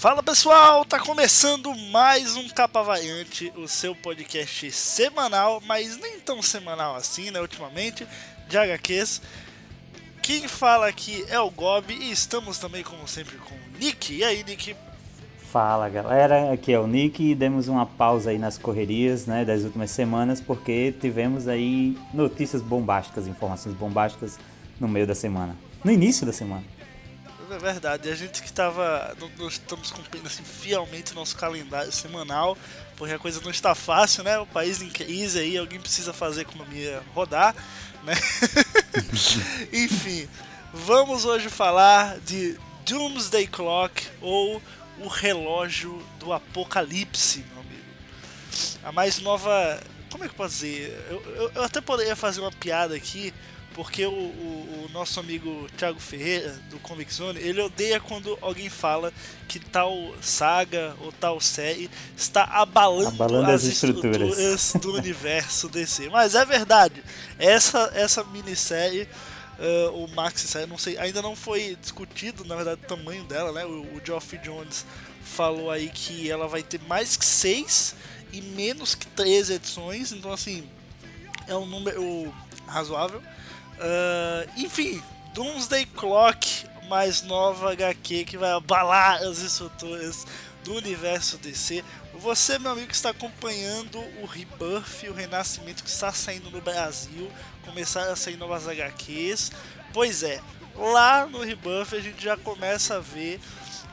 Fala 0.00 0.22
pessoal, 0.22 0.82
tá 0.82 0.98
começando 0.98 1.74
mais 1.90 2.34
um 2.34 2.48
Capa 2.48 2.82
Variante, 2.82 3.52
o 3.54 3.68
seu 3.68 3.94
podcast 3.94 4.72
semanal, 4.72 5.62
mas 5.66 5.98
nem 5.98 6.18
tão 6.18 6.40
semanal 6.40 6.96
assim, 6.96 7.30
né, 7.30 7.38
ultimamente, 7.38 8.06
de 8.48 8.56
HQs. 8.56 9.20
Quem 10.22 10.48
fala 10.48 10.88
aqui 10.88 11.22
é 11.28 11.38
o 11.38 11.50
Gob 11.50 11.92
e 11.92 12.10
estamos 12.10 12.56
também, 12.56 12.82
como 12.82 13.06
sempre, 13.06 13.36
com 13.36 13.54
o 13.54 13.78
Nick. 13.78 14.14
E 14.14 14.24
aí, 14.24 14.42
Nick? 14.42 14.74
Fala 15.52 15.86
galera, 15.90 16.50
aqui 16.50 16.72
é 16.72 16.80
o 16.80 16.86
Nick 16.86 17.22
e 17.22 17.34
demos 17.34 17.68
uma 17.68 17.84
pausa 17.84 18.30
aí 18.30 18.38
nas 18.38 18.56
correrias 18.56 19.26
né, 19.26 19.44
das 19.44 19.64
últimas 19.64 19.90
semanas 19.90 20.40
porque 20.40 20.94
tivemos 20.98 21.46
aí 21.46 21.94
notícias 22.14 22.62
bombásticas, 22.62 23.26
informações 23.26 23.74
bombásticas 23.74 24.38
no 24.80 24.88
meio 24.88 25.06
da 25.06 25.14
semana, 25.14 25.54
no 25.84 25.92
início 25.92 26.24
da 26.24 26.32
semana. 26.32 26.79
É 27.50 27.58
verdade, 27.58 28.08
a 28.08 28.14
gente 28.14 28.40
que 28.40 28.46
estava. 28.46 29.16
Nós 29.36 29.54
estamos 29.54 29.90
cumprindo 29.90 30.28
assim, 30.28 30.44
fielmente 30.44 31.10
o 31.10 31.16
nosso 31.16 31.36
calendário 31.36 31.90
semanal, 31.90 32.56
porque 32.96 33.12
a 33.12 33.18
coisa 33.18 33.40
não 33.40 33.50
está 33.50 33.74
fácil, 33.74 34.22
né? 34.22 34.38
O 34.38 34.46
país 34.46 34.80
em 34.80 34.88
crise 34.88 35.40
aí, 35.40 35.58
alguém 35.58 35.80
precisa 35.80 36.12
fazer 36.12 36.40
a 36.40 36.42
economia 36.42 37.02
rodar, 37.12 37.56
né? 38.04 38.14
Enfim, 39.72 40.28
vamos 40.72 41.24
hoje 41.24 41.48
falar 41.48 42.20
de 42.20 42.56
Doomsday 42.86 43.48
Clock 43.48 44.06
ou 44.20 44.62
o 45.00 45.08
relógio 45.08 46.00
do 46.20 46.32
apocalipse, 46.32 47.44
meu 47.52 47.62
amigo. 47.62 47.84
A 48.84 48.92
mais 48.92 49.18
nova. 49.18 49.82
Como 50.08 50.22
é 50.22 50.28
que 50.28 50.34
eu 50.34 50.36
posso 50.36 50.54
dizer? 50.54 51.04
Eu, 51.10 51.22
eu, 51.34 51.52
eu 51.56 51.62
até 51.64 51.80
poderia 51.80 52.14
fazer 52.14 52.40
uma 52.40 52.52
piada 52.52 52.94
aqui 52.94 53.34
porque 53.80 54.04
o, 54.04 54.12
o, 54.12 54.84
o, 54.84 54.90
nosso 54.92 55.18
amigo 55.18 55.66
Thiago 55.74 55.98
Ferreira, 55.98 56.50
do 56.68 56.78
Comic 56.80 57.14
Zone, 57.14 57.40
ele 57.40 57.62
odeia 57.62 57.98
quando 57.98 58.36
alguém 58.42 58.68
fala 58.68 59.10
que 59.48 59.58
tal 59.58 60.12
saga 60.20 60.94
ou 61.00 61.10
tal 61.10 61.40
série 61.40 61.88
está 62.14 62.44
abalando, 62.44 63.08
abalando 63.08 63.50
as, 63.50 63.62
as 63.62 63.72
estruturas. 63.72 64.38
estruturas 64.38 64.72
do 64.82 64.92
universo 65.00 65.66
DC. 65.70 66.10
Mas 66.10 66.34
é 66.34 66.44
verdade, 66.44 67.02
essa, 67.38 67.90
essa 67.94 68.22
minissérie, 68.22 69.08
uh, 69.58 70.04
o 70.04 70.06
Maxi 70.08 70.46
série, 70.46 70.66
não 70.66 70.76
sei, 70.76 70.98
ainda 70.98 71.22
não 71.22 71.34
foi 71.34 71.74
discutido, 71.80 72.44
na 72.44 72.56
verdade, 72.56 72.82
o 72.84 72.86
tamanho 72.86 73.24
dela, 73.24 73.50
né? 73.50 73.64
O, 73.64 73.96
o 73.96 74.00
Geoff 74.04 74.36
Jones 74.44 74.84
falou 75.24 75.70
aí 75.70 75.88
que 75.88 76.30
ela 76.30 76.46
vai 76.46 76.62
ter 76.62 76.82
mais 76.82 77.16
que 77.16 77.24
seis 77.24 77.94
e 78.30 78.42
menos 78.42 78.94
que 78.94 79.06
três 79.06 79.48
edições, 79.48 80.12
então 80.12 80.30
assim, 80.30 80.68
é 81.48 81.56
um 81.56 81.64
número 81.64 82.30
razoável. 82.66 83.22
Uh, 83.80 84.50
enfim, 84.58 85.02
Doomsday 85.32 85.86
Clock, 85.86 86.66
mais 86.86 87.22
nova 87.22 87.72
HQ 87.72 88.24
que 88.24 88.36
vai 88.36 88.50
abalar 88.50 89.22
as 89.22 89.38
estruturas 89.38 90.26
do 90.62 90.74
universo 90.74 91.38
DC. 91.38 91.82
Você, 92.14 92.58
meu 92.58 92.72
amigo, 92.72 92.88
que 92.88 92.94
está 92.94 93.08
acompanhando 93.08 93.98
o 94.20 94.26
Rebirth, 94.26 95.08
o 95.08 95.14
renascimento 95.14 95.82
que 95.82 95.88
está 95.88 96.12
saindo 96.12 96.50
no 96.50 96.60
Brasil, 96.60 97.32
começaram 97.64 98.12
a 98.12 98.16
sair 98.16 98.36
novas 98.36 98.68
HQs. 98.68 99.50
Pois 99.94 100.22
é, 100.22 100.42
lá 100.76 101.26
no 101.26 101.42
Rebirth 101.42 101.94
a 101.94 102.00
gente 102.00 102.22
já 102.22 102.36
começa 102.36 102.96
a 102.96 103.00
ver 103.00 103.40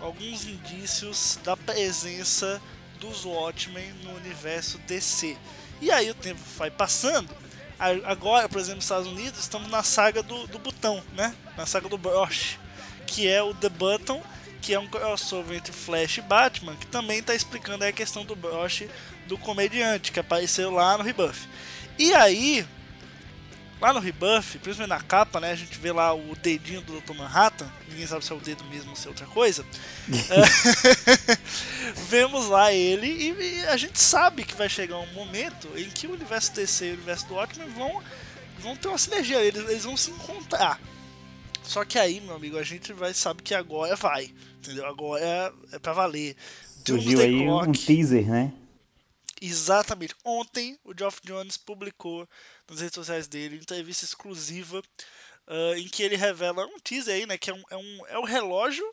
alguns 0.02 0.44
indícios 0.44 1.40
da 1.46 1.56
presença 1.56 2.62
dos 3.00 3.24
Watchmen 3.24 3.94
no 4.04 4.16
universo 4.16 4.78
DC. 4.80 5.38
E 5.80 5.90
aí 5.92 6.10
o 6.10 6.16
tempo 6.16 6.42
vai 6.58 6.70
passando 6.70 7.47
Agora, 7.80 8.50
por 8.50 8.60
exemplo, 8.60 8.78
nos 8.78 8.86
Estados 8.86 9.08
Unidos, 9.08 9.40
estamos 9.40 9.70
na 9.70 9.84
saga 9.84 10.24
do, 10.24 10.48
do 10.48 10.58
botão, 10.58 11.04
né? 11.14 11.36
Na 11.56 11.66
saga 11.66 11.88
do 11.88 11.98
Brush, 11.98 12.58
que 13.06 13.28
é 13.28 13.42
o 13.42 13.54
The 13.54 13.70
Button, 13.70 14.22
que 14.62 14.74
é 14.74 14.80
um 14.80 14.88
crossover 14.88 15.58
entre 15.58 15.72
Flash 15.72 16.18
e 16.18 16.22
Batman, 16.22 16.76
que 16.76 16.88
também 16.88 17.20
está 17.20 17.36
explicando 17.36 17.86
a 17.86 17.92
questão 17.92 18.26
do 18.26 18.36
Brush 18.36 18.88
do 19.28 19.38
comediante, 19.38 20.12
que 20.12 20.20
apareceu 20.20 20.72
lá 20.72 20.98
no 20.98 21.04
Rebuff. 21.04 21.48
E 22.00 22.14
aí, 22.14 22.66
Lá 23.80 23.94
no 23.94 24.00
Rebuff, 24.00 24.58
principalmente 24.58 24.90
na 24.90 25.02
capa, 25.02 25.40
né? 25.40 25.52
A 25.52 25.56
gente 25.56 25.78
vê 25.78 25.92
lá 25.92 26.14
o 26.14 26.36
dedinho 26.36 26.82
do 26.82 27.00
Dr. 27.00 27.14
Manhattan. 27.14 27.72
Ninguém 27.88 28.08
sabe 28.08 28.26
se 28.26 28.32
é 28.32 28.36
o 28.36 28.40
dedo 28.40 28.64
mesmo 28.66 28.90
ou 28.90 28.96
se 28.96 29.06
é 29.06 29.10
outra 29.10 29.28
coisa. 29.28 29.64
é, 30.10 31.38
vemos 32.10 32.48
lá 32.48 32.74
ele 32.74 33.08
e, 33.08 33.60
e, 33.60 33.66
a 33.68 33.78
gente 33.78 34.00
sabe 34.00 34.44
que 34.44 34.56
vai 34.56 34.68
chegar 34.68 34.98
um 34.98 35.14
momento 35.14 35.68
em 35.76 35.90
que 35.90 36.08
o 36.08 36.14
universo 36.14 36.54
DC 36.54 36.86
e 36.86 36.92
o 36.92 36.94
universo 36.96 37.28
do 37.28 37.36
Watchmen 37.36 37.70
vão, 37.70 38.02
vão 38.60 38.76
ter 38.76 38.88
uma 38.88 38.98
sinergia. 38.98 39.42
Eles, 39.42 39.70
eles 39.70 39.84
vão 39.84 39.96
se 39.96 40.10
encontrar. 40.10 40.82
Só 41.62 41.86
que 41.86 42.00
aí, 42.00 42.20
meu 42.20 42.36
amigo, 42.36 42.58
a 42.58 42.64
gente 42.64 42.94
vai 42.94 43.14
sabe 43.14 43.44
que 43.44 43.54
agora 43.54 43.96
vai. 43.96 44.34
Entendeu? 44.58 44.88
Agora 44.88 45.24
é, 45.24 45.52
é 45.74 45.80
pra 45.80 45.94
valer. 45.94 46.36
Surgiu 46.84 47.20
aí 47.20 47.44
Clock, 47.44 47.70
um 47.70 47.72
teaser, 47.74 48.26
né? 48.26 48.54
Exatamente. 49.42 50.16
Ontem 50.24 50.80
o 50.84 50.94
Geoff 50.98 51.20
Jones 51.24 51.58
publicou 51.58 52.28
nas 52.68 52.80
redes 52.80 52.96
sociais 52.96 53.28
dele 53.28 53.56
uma 53.56 53.62
entrevista 53.62 54.06
exclusiva 54.06 54.82
uh, 55.48 55.76
em 55.78 55.88
que 55.88 56.04
ele 56.04 56.16
revela 56.16 56.66
um 56.66 56.80
teaser 56.80 57.16
aí, 57.16 57.26
né? 57.26 57.38
Que 57.38 57.52
é, 57.52 57.54
um, 57.54 57.64
é, 57.70 57.78
um, 57.78 58.08
é 58.08 58.20
o 58.20 58.26
relógio 58.26 58.86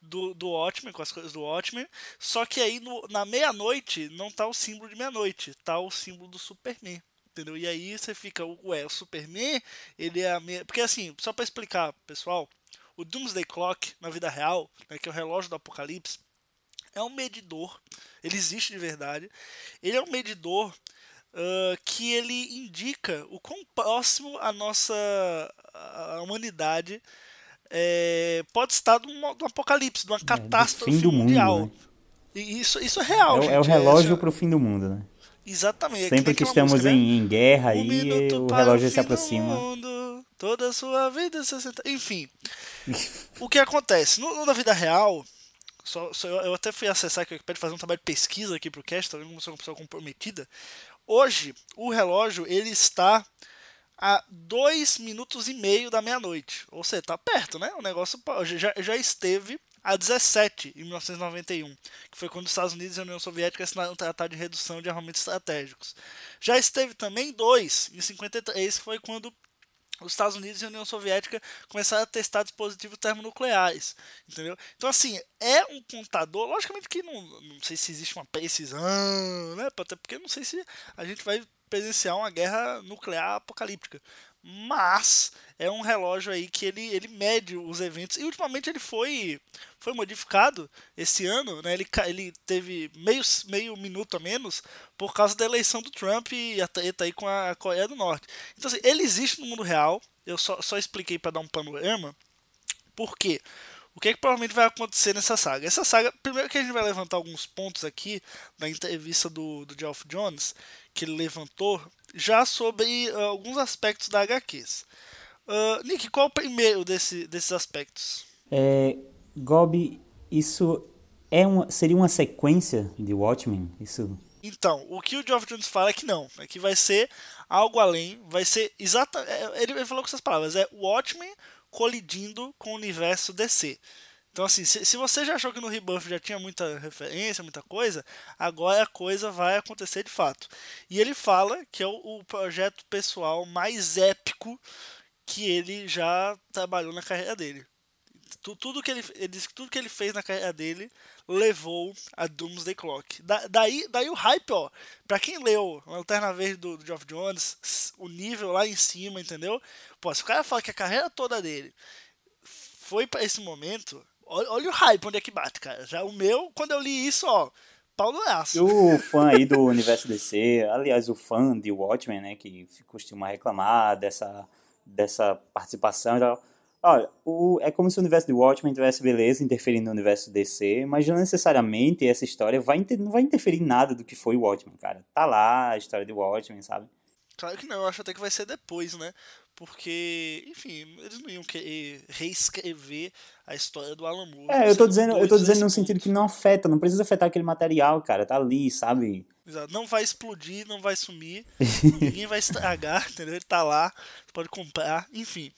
do, 0.00 0.34
do 0.34 0.50
Watchmen, 0.50 0.92
com 0.92 1.02
as 1.02 1.12
coisas 1.12 1.32
do 1.32 1.42
Watchmen. 1.42 1.86
Só 2.18 2.46
que 2.46 2.60
aí 2.60 2.80
no, 2.80 3.06
na 3.10 3.24
meia-noite 3.24 4.08
não 4.10 4.30
tá 4.30 4.46
o 4.46 4.54
símbolo 4.54 4.88
de 4.88 4.96
meia-noite, 4.96 5.54
tá 5.64 5.78
o 5.78 5.90
símbolo 5.90 6.28
do 6.28 6.38
Superman. 6.38 7.02
Entendeu? 7.30 7.56
E 7.56 7.66
aí 7.66 7.96
você 7.96 8.14
fica, 8.14 8.44
ué, 8.64 8.84
o 8.84 8.88
Superman, 8.88 9.60
ele 9.98 10.20
é 10.20 10.32
a 10.32 10.40
meia. 10.40 10.64
Porque 10.64 10.80
assim, 10.80 11.14
só 11.18 11.32
para 11.32 11.44
explicar, 11.44 11.92
pessoal, 12.06 12.48
o 12.96 13.04
Doomsday 13.04 13.44
Clock 13.44 13.94
na 14.00 14.10
vida 14.10 14.28
real, 14.28 14.68
né, 14.90 14.98
que 14.98 15.08
é 15.08 15.12
o 15.12 15.14
relógio 15.14 15.48
do 15.48 15.56
apocalipse, 15.56 16.18
é 16.94 17.02
um 17.02 17.10
medidor, 17.10 17.80
ele 18.22 18.36
existe 18.36 18.72
de 18.72 18.78
verdade. 18.78 19.30
Ele 19.82 19.96
é 19.96 20.02
um 20.02 20.10
medidor 20.10 20.72
uh, 21.34 21.78
que 21.84 22.12
ele 22.12 22.58
indica 22.58 23.26
o 23.30 23.38
quão 23.40 23.64
próximo 23.74 24.38
a 24.38 24.52
nossa 24.52 24.94
a 25.74 26.20
humanidade 26.22 27.00
é, 27.70 28.42
pode 28.52 28.72
estar 28.72 28.98
de 28.98 29.08
um, 29.08 29.26
apocalipse, 29.26 30.06
de 30.06 30.12
uma 30.12 30.20
catástrofe 30.20 30.98
é, 30.98 31.00
do 31.00 31.12
mundial. 31.12 31.60
Mundo, 31.60 31.72
né? 31.72 31.88
E 32.34 32.60
isso, 32.60 32.78
isso 32.80 33.00
é 33.00 33.04
real. 33.04 33.38
É, 33.38 33.42
gente, 33.42 33.52
é 33.52 33.58
o 33.58 33.62
relógio 33.62 34.16
para 34.16 34.28
o 34.28 34.32
fim 34.32 34.48
do 34.48 34.58
mundo, 34.58 34.88
né? 34.88 35.02
Exatamente. 35.44 36.08
Sempre 36.08 36.34
que 36.34 36.42
estamos 36.42 36.72
música, 36.72 36.90
em, 36.90 36.96
né? 36.96 37.24
em, 37.24 37.26
guerra 37.26 37.68
um 37.68 37.72
aí, 37.72 38.32
o 38.32 38.46
relógio 38.52 38.88
o 38.88 38.90
se 38.90 39.00
aproxima. 39.00 39.56
Mundo, 39.56 40.24
toda 40.36 40.68
a 40.68 40.72
sua 40.72 41.08
vida 41.10 41.42
60. 41.42 41.82
Enfim. 41.86 42.28
o 43.40 43.48
que 43.48 43.58
acontece? 43.58 44.20
No, 44.20 44.44
na 44.44 44.52
vida 44.52 44.72
real, 44.72 45.24
só, 45.88 46.12
só, 46.12 46.28
eu 46.28 46.52
até 46.52 46.70
fui 46.70 46.86
acessar 46.86 47.22
aqui 47.22 47.32
o 47.32 47.36
Wikipedia 47.36 47.60
fazer 47.60 47.74
um 47.74 47.78
trabalho 47.78 47.98
de 47.98 48.04
pesquisa 48.04 48.56
aqui 48.56 48.70
pro 48.70 48.82
cast, 48.82 49.10
também 49.10 49.26
como 49.26 49.40
sou 49.40 49.54
uma 49.54 49.58
pessoa 49.58 49.76
comprometida. 49.76 50.46
Hoje, 51.06 51.54
o 51.76 51.90
relógio 51.90 52.46
ele 52.46 52.68
está 52.68 53.24
a 53.96 54.22
2 54.28 54.98
minutos 54.98 55.48
e 55.48 55.54
meio 55.54 55.90
da 55.90 56.02
meia-noite. 56.02 56.66
Ou 56.70 56.84
seja, 56.84 57.02
tá 57.02 57.16
perto, 57.16 57.58
né? 57.58 57.72
O 57.76 57.82
negócio 57.82 58.20
já, 58.44 58.74
já 58.76 58.94
esteve 58.96 59.58
a 59.82 59.96
17 59.96 60.74
em 60.76 60.82
1991, 60.82 61.74
que 62.10 62.18
foi 62.18 62.28
quando 62.28 62.44
os 62.44 62.52
Estados 62.52 62.74
Unidos 62.74 62.96
e 62.96 63.00
a 63.00 63.04
União 63.04 63.18
Soviética 63.18 63.64
assinaram 63.64 63.92
um 63.92 63.96
tratado 63.96 64.34
de 64.34 64.36
redução 64.36 64.82
de 64.82 64.90
armamentos 64.90 65.22
estratégicos. 65.22 65.96
Já 66.38 66.58
esteve 66.58 66.92
também 66.92 67.32
2 67.32 67.92
em 67.94 68.00
53, 68.00 68.78
que 68.78 68.84
foi 68.84 68.98
quando 68.98 69.32
os 70.00 70.12
Estados 70.12 70.36
Unidos 70.36 70.62
e 70.62 70.64
a 70.64 70.68
União 70.68 70.84
Soviética 70.84 71.40
começaram 71.68 72.02
a 72.02 72.06
testar 72.06 72.42
dispositivos 72.42 72.98
termonucleares, 72.98 73.96
entendeu? 74.28 74.56
Então, 74.76 74.88
assim, 74.88 75.18
é 75.40 75.64
um 75.72 75.82
contador, 75.82 76.48
logicamente 76.48 76.88
que 76.88 77.02
não, 77.02 77.22
não 77.42 77.62
sei 77.62 77.76
se 77.76 77.92
existe 77.92 78.16
uma 78.16 78.26
precisão, 78.26 79.56
né? 79.56 79.66
Até 79.66 79.96
porque 79.96 80.18
não 80.18 80.28
sei 80.28 80.44
se 80.44 80.64
a 80.96 81.04
gente 81.04 81.22
vai 81.24 81.42
presenciar 81.68 82.16
uma 82.16 82.30
guerra 82.30 82.82
nuclear 82.82 83.36
apocalíptica, 83.36 84.00
mas 84.42 85.32
é 85.58 85.70
um 85.70 85.80
relógio 85.80 86.32
aí 86.32 86.48
que 86.48 86.66
ele, 86.66 86.86
ele 86.88 87.08
mede 87.08 87.56
os 87.56 87.80
eventos 87.80 88.16
e 88.16 88.24
ultimamente 88.24 88.70
ele 88.70 88.78
foi 88.78 89.40
foi 89.80 89.92
modificado 89.92 90.68
esse 90.96 91.24
ano, 91.24 91.62
né? 91.62 91.72
Ele, 91.72 91.86
ele 92.06 92.32
teve 92.44 92.90
meio, 92.96 93.22
meio 93.46 93.76
minuto 93.76 94.16
a 94.16 94.20
menos 94.20 94.62
por 94.96 95.14
causa 95.14 95.36
da 95.36 95.44
eleição 95.44 95.80
do 95.80 95.90
Trump 95.90 96.32
e 96.32 96.60
a 96.60 96.68
treta 96.68 97.04
aí 97.04 97.12
com 97.12 97.28
a 97.28 97.54
Coreia 97.54 97.86
do 97.86 97.94
Norte. 97.96 98.26
Então 98.56 98.68
assim, 98.68 98.80
ele 98.82 99.02
existe 99.02 99.40
no 99.40 99.46
mundo 99.46 99.62
real. 99.62 100.02
Eu 100.26 100.36
só, 100.36 100.60
só 100.60 100.76
expliquei 100.76 101.18
para 101.18 101.30
dar 101.30 101.40
um 101.40 101.48
panorama. 101.48 102.14
Por 102.94 103.16
quê? 103.16 103.40
O 103.98 104.00
que, 104.00 104.10
é 104.10 104.12
que 104.12 104.20
provavelmente 104.20 104.54
vai 104.54 104.64
acontecer 104.64 105.12
nessa 105.12 105.36
saga? 105.36 105.66
Essa 105.66 105.82
saga, 105.82 106.14
primeiro 106.22 106.48
que 106.48 106.56
a 106.56 106.62
gente 106.62 106.72
vai 106.72 106.84
levantar 106.84 107.16
alguns 107.16 107.46
pontos 107.46 107.82
aqui 107.82 108.22
na 108.56 108.68
entrevista 108.68 109.28
do, 109.28 109.64
do 109.64 109.74
Geoff 109.76 110.06
Jones, 110.06 110.54
que 110.94 111.04
ele 111.04 111.16
levantou, 111.16 111.82
já 112.14 112.46
sobre 112.46 113.10
uh, 113.10 113.18
alguns 113.22 113.58
aspectos 113.58 114.08
da 114.08 114.20
HQs. 114.20 114.86
Uh, 115.48 115.84
Nick, 115.84 116.08
qual 116.10 116.26
é 116.26 116.28
o 116.28 116.32
primeiro 116.32 116.84
desse, 116.84 117.26
desses 117.26 117.50
aspectos? 117.50 118.24
É, 118.52 118.96
Gob, 119.36 120.00
isso 120.30 120.88
é 121.28 121.44
uma, 121.44 121.68
seria 121.68 121.96
uma 121.96 122.08
sequência 122.08 122.88
de 122.96 123.12
Watchmen? 123.12 123.68
Isso... 123.80 124.16
Então, 124.44 124.86
o 124.88 125.00
que 125.00 125.16
o 125.16 125.26
Geoff 125.26 125.44
Jones 125.44 125.66
fala 125.66 125.90
é 125.90 125.92
que 125.92 126.06
não, 126.06 126.28
é 126.38 126.46
que 126.46 126.60
vai 126.60 126.76
ser 126.76 127.10
algo 127.48 127.80
além, 127.80 128.22
vai 128.28 128.44
ser 128.44 128.72
exata, 128.78 129.18
é, 129.18 129.60
ele, 129.64 129.72
ele 129.72 129.84
falou 129.84 130.04
com 130.04 130.08
essas 130.08 130.20
palavras, 130.20 130.54
é 130.54 130.68
Watchmen 130.72 131.34
colidindo 131.70 132.54
com 132.58 132.72
o 132.72 132.76
universo 132.76 133.32
DC. 133.32 133.78
Então, 134.30 134.44
assim, 134.44 134.64
se, 134.64 134.84
se 134.84 134.96
você 134.96 135.24
já 135.24 135.34
achou 135.34 135.52
que 135.52 135.60
no 135.60 135.68
Rebuff 135.68 136.08
já 136.08 136.18
tinha 136.20 136.38
muita 136.38 136.78
referência, 136.78 137.42
muita 137.42 137.62
coisa, 137.62 138.04
agora 138.38 138.84
a 138.84 138.86
coisa 138.86 139.30
vai 139.30 139.56
acontecer 139.56 140.04
de 140.04 140.10
fato. 140.10 140.48
E 140.88 141.00
ele 141.00 141.14
fala 141.14 141.64
que 141.72 141.82
é 141.82 141.86
o, 141.86 141.90
o 142.20 142.24
projeto 142.24 142.84
pessoal 142.88 143.44
mais 143.46 143.96
épico 143.96 144.60
que 145.26 145.50
ele 145.50 145.88
já 145.88 146.38
trabalhou 146.52 146.92
na 146.92 147.02
carreira 147.02 147.34
dele. 147.36 147.66
Tudo 148.58 148.82
que 148.82 148.90
ele, 148.90 149.04
ele 149.14 149.28
disse 149.28 149.48
que 149.48 149.54
tudo 149.54 149.70
que 149.70 149.78
ele 149.78 149.88
fez 149.88 150.12
na 150.12 150.22
carreira 150.22 150.52
dele 150.52 150.90
levou 151.26 151.94
a 152.16 152.26
Doomsday 152.26 152.74
Clock. 152.74 153.22
Da, 153.22 153.46
daí, 153.48 153.86
daí 153.90 154.08
o 154.08 154.14
hype, 154.14 154.52
ó. 154.52 154.70
Pra 155.06 155.18
quem 155.18 155.42
leu 155.42 155.82
Lanterna 155.86 156.32
Verde 156.32 156.56
do, 156.56 156.76
do 156.76 156.86
Geoff 156.86 157.04
Jones, 157.06 157.92
o 157.98 158.08
nível 158.08 158.52
lá 158.52 158.66
em 158.66 158.76
cima, 158.76 159.20
entendeu? 159.20 159.60
Pô, 160.00 160.14
se 160.14 160.22
o 160.22 160.26
cara 160.26 160.42
fala 160.42 160.62
que 160.62 160.70
a 160.70 160.74
carreira 160.74 161.10
toda 161.10 161.42
dele 161.42 161.74
foi 162.42 163.06
para 163.06 163.22
esse 163.22 163.40
momento, 163.40 164.04
olha, 164.24 164.50
olha, 164.50 164.68
o 164.68 164.72
hype 164.72 165.06
onde 165.06 165.18
é 165.18 165.20
que 165.20 165.30
bate, 165.30 165.60
cara. 165.60 165.86
Já 165.86 166.02
o 166.04 166.12
meu, 166.12 166.50
quando 166.54 166.72
eu 166.72 166.80
li 166.80 167.06
isso, 167.06 167.26
ó. 167.26 167.50
Pau 167.96 168.12
no 168.12 168.22
aço. 168.22 168.64
O 168.64 168.98
fã 168.98 169.30
aí 169.30 169.44
do 169.44 169.60
universo 169.64 170.06
DC, 170.06 170.66
aliás, 170.70 171.08
o 171.08 171.14
fã 171.14 171.58
de 171.58 171.72
Watchmen, 171.72 172.20
né, 172.20 172.36
que 172.36 172.68
costuma 172.86 173.28
reclamar 173.28 173.98
dessa, 173.98 174.48
dessa 174.86 175.34
participação 175.52 176.16
e 176.16 176.20
tal 176.20 176.42
Olha, 176.90 177.10
o, 177.22 177.58
é 177.60 177.70
como 177.70 177.90
se 177.90 177.98
o 177.98 178.00
universo 178.00 178.26
de 178.26 178.32
Watchmen 178.32 178.72
tivesse 178.72 179.02
beleza 179.02 179.44
interferindo 179.44 179.86
no 179.86 179.90
universo 179.90 180.30
DC, 180.30 180.86
mas 180.86 181.06
não 181.06 181.16
necessariamente 181.16 182.06
essa 182.06 182.24
história 182.24 182.60
vai 182.60 182.84
não 182.98 183.10
vai 183.10 183.20
interferir 183.20 183.60
em 183.60 183.66
nada 183.66 183.94
do 183.94 184.04
que 184.04 184.16
foi 184.16 184.36
o 184.36 184.40
Watchmen, 184.40 184.76
cara. 184.78 185.04
Tá 185.12 185.26
lá 185.26 185.70
a 185.70 185.76
história 185.76 186.06
de 186.06 186.12
Watchmen, 186.12 186.62
sabe? 186.62 186.88
Claro 187.36 187.58
que 187.58 187.66
não, 187.66 187.76
eu 187.76 187.86
acho 187.86 188.00
até 188.00 188.14
que 188.14 188.20
vai 188.20 188.30
ser 188.30 188.46
depois, 188.46 188.94
né? 188.94 189.12
Porque, 189.54 190.44
enfim, 190.48 190.86
eles 190.98 191.20
não 191.20 191.28
iam 191.28 191.42
querer 191.42 192.04
reescrever 192.08 193.12
a 193.46 193.54
história 193.54 193.94
do 193.94 194.06
Alan 194.06 194.26
Moore. 194.26 194.50
É, 194.50 194.70
eu 194.70 194.76
tô 194.76 194.86
dizendo, 194.86 195.18
eu 195.18 195.28
tô 195.28 195.36
dizendo 195.36 195.60
no 195.60 195.70
sentido 195.70 196.00
que 196.00 196.08
não 196.08 196.24
afeta, 196.24 196.68
não 196.68 196.78
precisa 196.78 197.02
afetar 197.02 197.28
aquele 197.28 197.44
material, 197.44 198.00
cara, 198.00 198.24
tá 198.24 198.36
ali, 198.36 198.70
sabe? 198.70 199.26
Exato. 199.46 199.72
Não 199.72 199.86
vai 199.86 200.02
explodir, 200.02 200.66
não 200.66 200.80
vai 200.80 200.96
sumir, 200.96 201.44
ninguém 202.00 202.26
vai 202.26 202.38
estragar, 202.38 203.08
entendeu? 203.10 203.34
Ele 203.34 203.44
tá 203.44 203.62
lá, 203.62 203.92
pode 204.32 204.48
comprar, 204.48 205.06
enfim. 205.12 205.52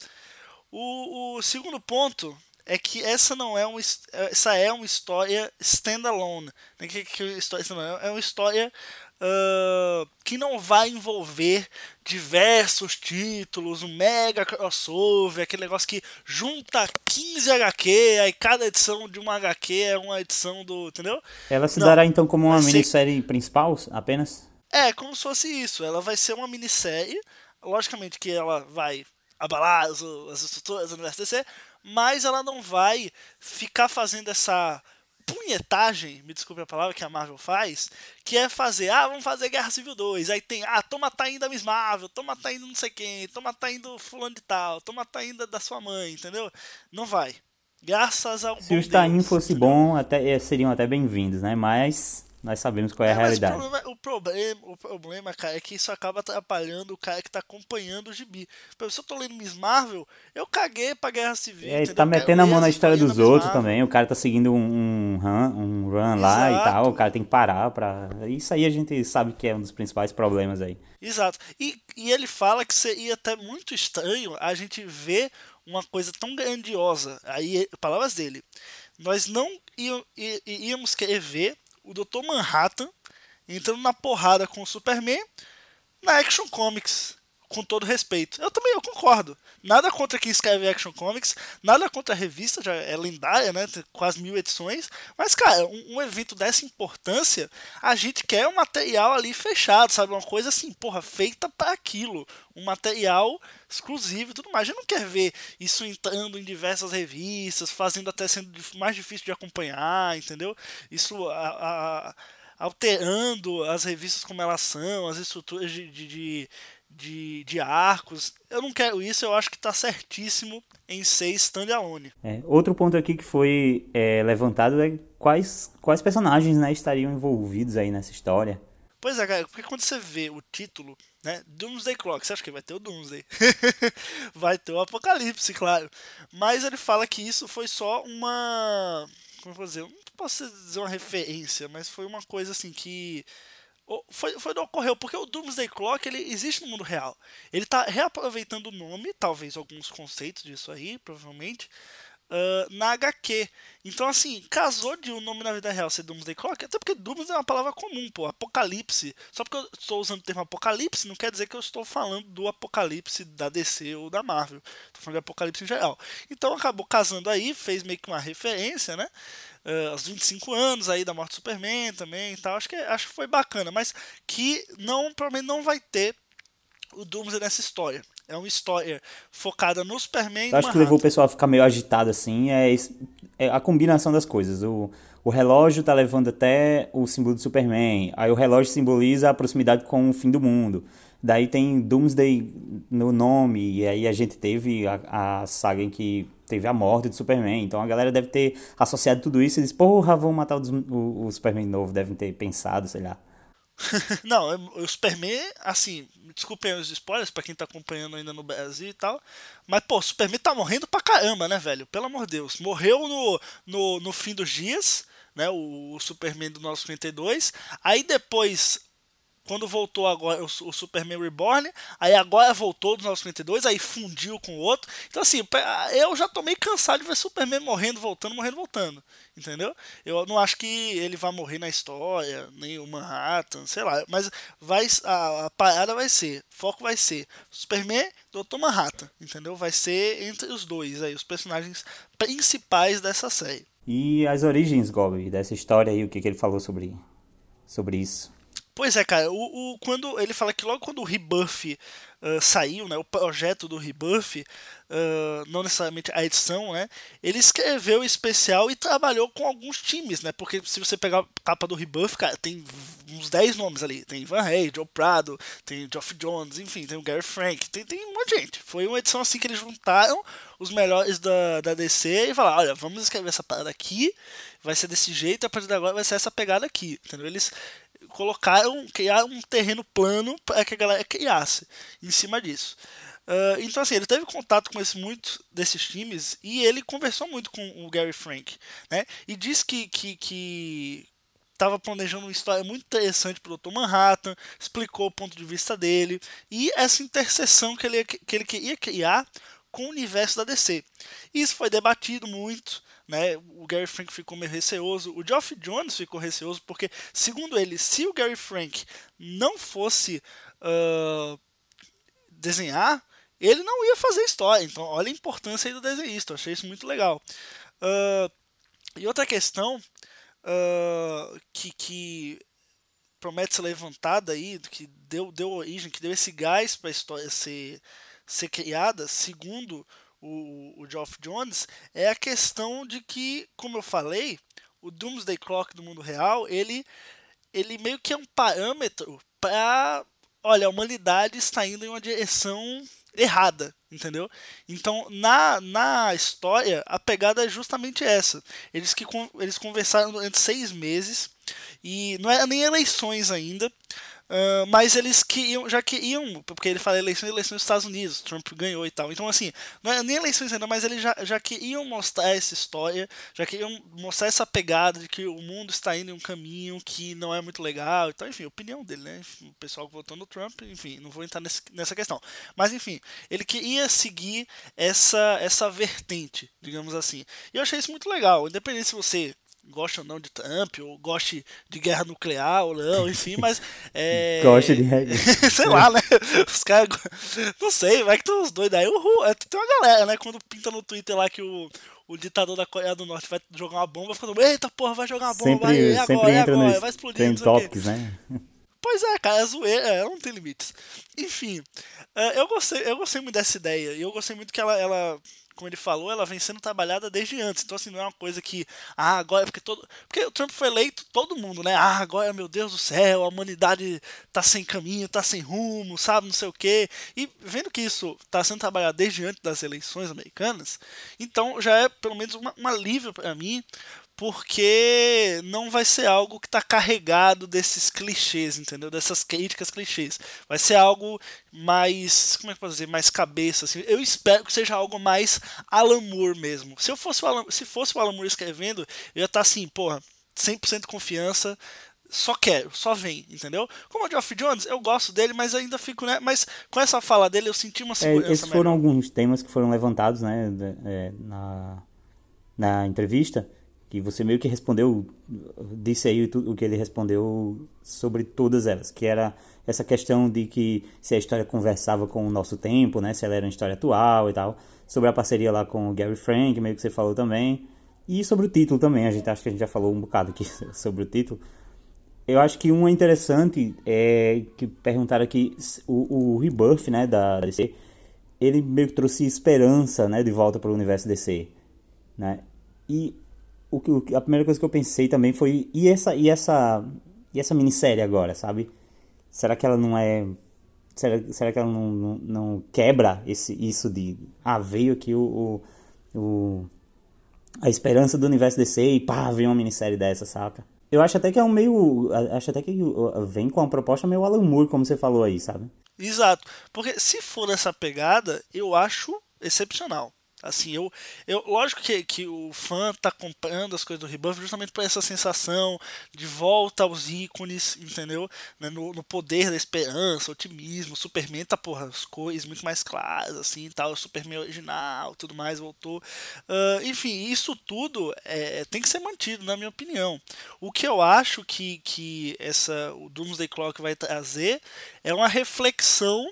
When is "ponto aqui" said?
122.75-123.15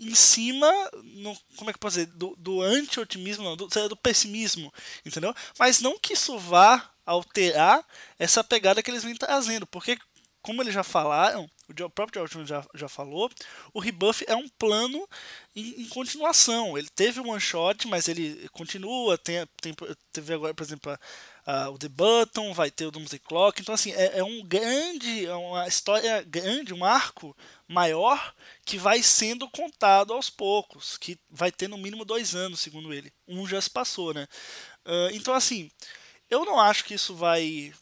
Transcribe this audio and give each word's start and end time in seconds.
em 0.00 0.14
cima, 0.14 0.66
no, 1.04 1.36
como 1.56 1.68
é 1.68 1.72
que 1.74 1.76
eu 1.76 1.80
posso 1.80 1.98
dizer, 1.98 2.10
do, 2.14 2.34
do 2.38 2.62
anti-otimismo, 2.62 3.54
do, 3.54 3.66
do 3.66 3.96
pessimismo, 3.96 4.72
entendeu? 5.04 5.34
Mas 5.58 5.80
não 5.80 5.98
que 5.98 6.14
isso 6.14 6.38
vá 6.38 6.90
alterar 7.04 7.84
essa 8.18 8.42
pegada 8.42 8.82
que 8.82 8.90
eles 8.90 9.04
vêm 9.04 9.14
trazendo, 9.14 9.66
porque, 9.66 9.98
como 10.40 10.62
eles 10.62 10.72
já 10.72 10.82
falaram, 10.82 11.48
o 11.68 11.90
próprio 11.90 12.26
George 12.26 12.48
já, 12.48 12.64
já 12.74 12.88
falou, 12.88 13.30
o 13.72 13.78
rebuff 13.78 14.24
é 14.26 14.34
um 14.34 14.48
plano 14.48 15.06
em, 15.54 15.82
em 15.82 15.88
continuação. 15.88 16.76
Ele 16.76 16.88
teve 16.88 17.20
um 17.20 17.30
one 17.30 17.40
shot, 17.40 17.86
mas 17.86 18.08
ele 18.08 18.48
continua. 18.48 19.16
Tem, 19.16 19.46
tem, 19.60 19.74
teve 20.12 20.34
agora, 20.34 20.52
por 20.52 20.64
exemplo, 20.64 20.90
a, 20.92 20.98
a, 21.50 21.68
o 21.68 21.76
The 21.76 21.88
Button, 21.88 22.54
vai 22.54 22.70
ter 22.70 22.86
o 22.86 22.90
Doomsday 22.90 23.18
Clock. 23.18 23.60
Então, 23.60 23.74
assim, 23.74 23.92
é, 23.92 24.18
é 24.18 24.24
um 24.24 24.44
grande, 24.46 25.26
é 25.26 25.34
uma 25.34 25.66
história 25.66 26.22
grande, 26.22 26.72
um 26.72 26.84
arco 26.84 27.36
maior 27.66 28.34
que 28.64 28.78
vai 28.78 29.02
sendo 29.02 29.48
contado 29.50 30.12
aos 30.12 30.30
poucos, 30.30 30.96
que 30.96 31.18
vai 31.28 31.50
ter 31.50 31.68
no 31.68 31.76
mínimo 31.76 32.04
dois 32.04 32.34
anos, 32.34 32.60
segundo 32.60 32.94
ele. 32.94 33.12
Um 33.26 33.46
já 33.46 33.60
se 33.60 33.70
passou, 33.70 34.14
né? 34.14 34.28
Uh, 34.86 35.10
então, 35.12 35.34
assim, 35.34 35.70
eu 36.30 36.44
não 36.44 36.60
acho 36.60 36.84
que 36.84 36.94
isso 36.94 37.14
vai 37.14 37.72